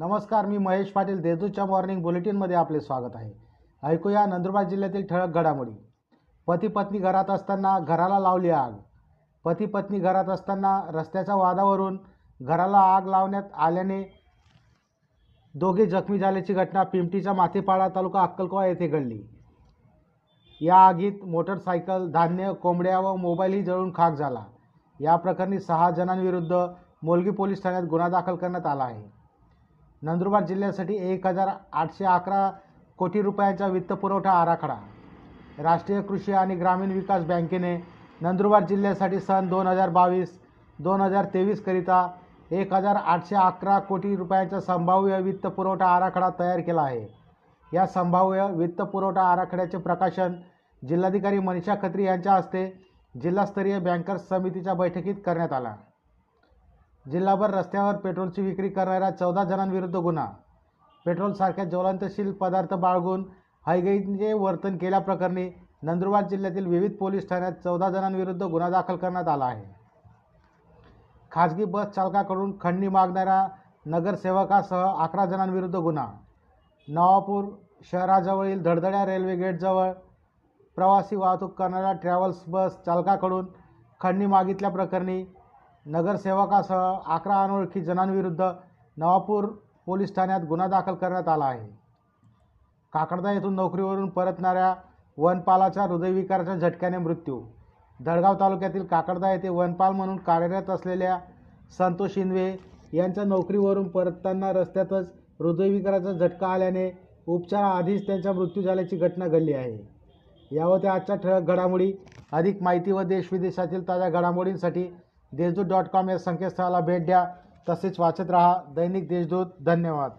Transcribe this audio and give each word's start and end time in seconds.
नमस्कार 0.00 0.46
मी 0.46 0.58
महेश 0.58 0.90
पाटील 0.90 1.20
देजूच्या 1.20 1.64
मॉर्निंग 1.66 2.02
बुलेटिनमध्ये 2.02 2.56
आपले 2.56 2.80
स्वागत 2.80 3.10
आहे. 3.14 3.32
ऐकूया 3.82 4.26
नंदुरबार 4.26 4.64
जिल्ह्यातील 4.64 5.06
ठळक 5.06 5.28
घडामोडी. 5.28 5.70
पती 6.46 6.68
पत्नी 6.68 6.98
घरात 6.98 7.30
असताना 7.30 7.78
घराला 7.78 8.18
लावली 8.18 8.50
आग. 8.50 8.72
पती 9.44 9.66
पत्नी 9.66 9.98
घरात 9.98 10.24
असताना 10.24 10.82
रस्त्याच्या 10.88 11.34
वादावरून 11.34 11.98
घराला 12.42 12.78
आग 12.78 13.06
लावण्यात 13.06 13.42
आल्याने 13.54 14.20
दोघे 15.54 15.86
जखमी 15.86 16.18
झाल्याची 16.18 16.54
घटना 16.54 16.82
पिंपटीच्या 16.82 17.32
माथेपाडा 17.32 17.88
तालुका 17.88 18.22
अक्कलकोवा 18.22 18.66
येथे 18.66 18.86
घडली. 18.86 19.22
या 20.60 20.76
आगीत 20.76 21.24
मोटरसायकल 21.24 22.10
धान्य 22.10 22.52
कोंबड्या 22.52 22.98
व 23.00 23.16
मोबाईलही 23.16 23.62
जळून 23.62 23.92
खाक 23.94 24.12
झाला. 24.12 24.44
या 25.00 25.16
प्रकरणी 25.16 25.60
सहा 25.60 25.90
जणांविरुद्ध 25.90 26.66
मोलगी 27.02 27.30
पोलीस 27.30 27.62
ठाण्यात 27.62 27.82
गुन्हा 27.82 28.08
दाखल 28.08 28.36
करण्यात 28.36 28.66
आला 28.66 28.84
आहे. 28.84 29.19
नंदुरबार 30.02 30.44
जिल्ह्यासाठी 30.44 30.94
एक 31.12 31.26
हजार 31.26 31.48
आठशे 31.72 32.04
अकरा 32.04 32.50
कोटी 32.98 33.22
रुपयांचा 33.22 33.66
वित्तपुरवठा 33.66 34.30
आराखडा. 34.32 34.76
राष्ट्रीय 35.58 36.00
कृषी 36.02 36.32
आणि 36.32 36.54
ग्रामीण 36.56 36.92
विकास 36.92 37.24
बँकेने 37.26 37.76
नंदुरबार 38.20 38.64
जिल्ह्यासाठी 38.66 39.20
सन 39.20 39.48
दोन 39.48 39.66
हजार 39.66 39.88
बावीस 39.88 40.38
दोन 40.78 41.00
हजार 41.00 41.24
तेवीसकरिता 41.34 42.06
एक 42.50 42.72
हजार 42.74 42.96
आठशे 42.96 43.36
अकरा 43.36 43.78
कोटी 43.78 44.14
रुपयांचा 44.16 44.60
संभाव्य 44.60 45.20
वित्तपुरवठा 45.22 45.86
आराखडा 45.86 46.30
तयार 46.38 46.60
केला 46.60 46.82
आहे. 46.82 47.06
या 47.72 47.86
संभाव्य 47.86 48.46
वित्तपुरवठा 48.52 49.22
आराखड्याचे 49.22 49.78
प्रकाशन 49.78 50.34
जिल्हाधिकारी 50.82 51.38
मनीषा 51.38 51.74
खत्री 51.82 52.04
यांच्या 52.04 52.32
हस्ते 52.32 52.66
जिल्हास्तरीय 53.14 53.78
बँकर्स 53.78 54.28
समितीच्या 54.28 54.74
बैठकीत 54.74 55.14
करण्यात 55.26 55.52
आला. 55.52 55.74
जिल्हाभर 57.10 57.50
रस्त्यावर 57.50 57.96
पेट्रोलची 57.96 58.42
विक्री 58.42 58.68
करणाऱ्या 58.68 59.10
चौदा 59.10 59.44
जणांविरुद्ध 59.44 59.96
गुन्हा. 59.96 60.26
पेट्रोलसारख्या 61.06 61.64
ज्वलंतशील 61.64 62.32
पदार्थ 62.32 62.74
बाळगून 62.74 63.24
हयगईचे 63.66 64.32
वर्तन 64.32 64.76
केल्याप्रकरणी 64.78 65.50
नंदुरबार 65.82 66.26
जिल्ह्यातील 66.28 66.66
विविध 66.66 66.92
पोलीस 66.96 67.28
ठाण्यात 67.28 67.52
चौदा 67.64 67.88
जणांविरुद्ध 67.90 68.42
गुन्हा 68.42 68.68
दाखल 68.70 68.96
करण्यात 68.96 69.28
आला 69.28 69.44
आहे. 69.44 69.64
खाजगी 71.32 71.64
बस 71.64 71.86
चालकाकडून 71.86 72.52
खंडणी 72.60 72.88
मागणाऱ्या 72.88 73.46
नगरसेवकासह 73.86 74.84
अकरा 75.02 75.24
जणांविरुद्ध 75.24 75.76
गुन्हा. 75.76 76.06
नवापूर 76.88 77.44
शहराजवळील 77.92 78.62
धडधड्या 78.62 79.04
रेल्वे 79.06 79.36
गेटजवळ 79.36 79.92
प्रवासी 80.76 81.16
वाहतूक 81.16 81.58
करणाऱ्या 81.58 81.92
ट्रॅव्हल्स 81.92 82.42
बस 82.48 82.80
चालकाकडून 82.86 83.46
खंडणी 84.00 84.26
मागितल्याप्रकरणी 84.26 85.24
नगरसेवकासह 85.90 87.12
अकरा 87.14 87.42
अनोळखी 87.42 87.80
जणांविरुद्ध 87.80 88.50
नवापूर 88.96 89.44
पोलीस 89.86 90.14
ठाण्यात 90.14 90.40
गुन्हा 90.40 90.66
दाखल 90.66 90.94
करण्यात 90.94 91.28
आला 91.28 91.44
आहे. 91.44 91.66
काकडदा 92.92 93.32
येथून 93.32 93.54
नोकरीवरून 93.54 94.08
परतणाऱ्या 94.08 94.74
वनपालाचा 95.18 95.82
हृदयविकाराच्या 95.82 96.54
झटक्याने 96.54 96.98
मृत्यू. 96.98 97.40
धडगाव 98.00 98.34
तालुक्यातील 98.40 98.84
काकडदा 98.84 99.32
येथे 99.32 99.48
वनपाल 99.48 99.92
म्हणून 99.92 100.16
कार्यरत 100.16 100.70
असलेल्या 100.70 101.18
संतोष 101.78 102.14
शिंदवे 102.14 102.52
यांच्या 102.92 103.24
नोकरीवरून 103.24 103.88
परतताना 103.88 104.52
रस्त्यातच 104.52 105.12
हृदयविकाराचा 105.38 106.12
झटका 106.12 106.46
आल्याने 106.46 106.90
उपचाराआधीच 107.26 108.06
त्यांचा 108.06 108.32
मृत्यू 108.32 108.62
झाल्याची 108.62 108.96
घटना 108.96 109.26
घडली 109.26 109.52
आहे. 109.52 109.78
या 110.50 110.64
होत्या 110.64 110.92
आजच्या 110.92 111.16
ठळक 111.16 111.42
घडामोडी. 111.42 111.92
अधिक 112.32 112.62
माहिती 112.62 112.92
व 112.92 113.02
देशविदेशातील 113.02 113.88
ताज्या 113.88 114.08
घडामोडींसाठी 114.10 114.88
देशदूत 115.32 115.66
डॉट 115.66 115.88
कॉम 115.88 116.10
या 116.10 116.18
संकेतस्थळाला 116.18 116.80
भेट 116.80 117.06
द्या. 117.06 117.26
तसेच 117.68 118.00
वाचत 118.00 118.30
राहा. 118.30 118.60
दैनिक 118.68 119.08
देशदूत 119.08 119.46
धन्यवाद. 119.66 120.10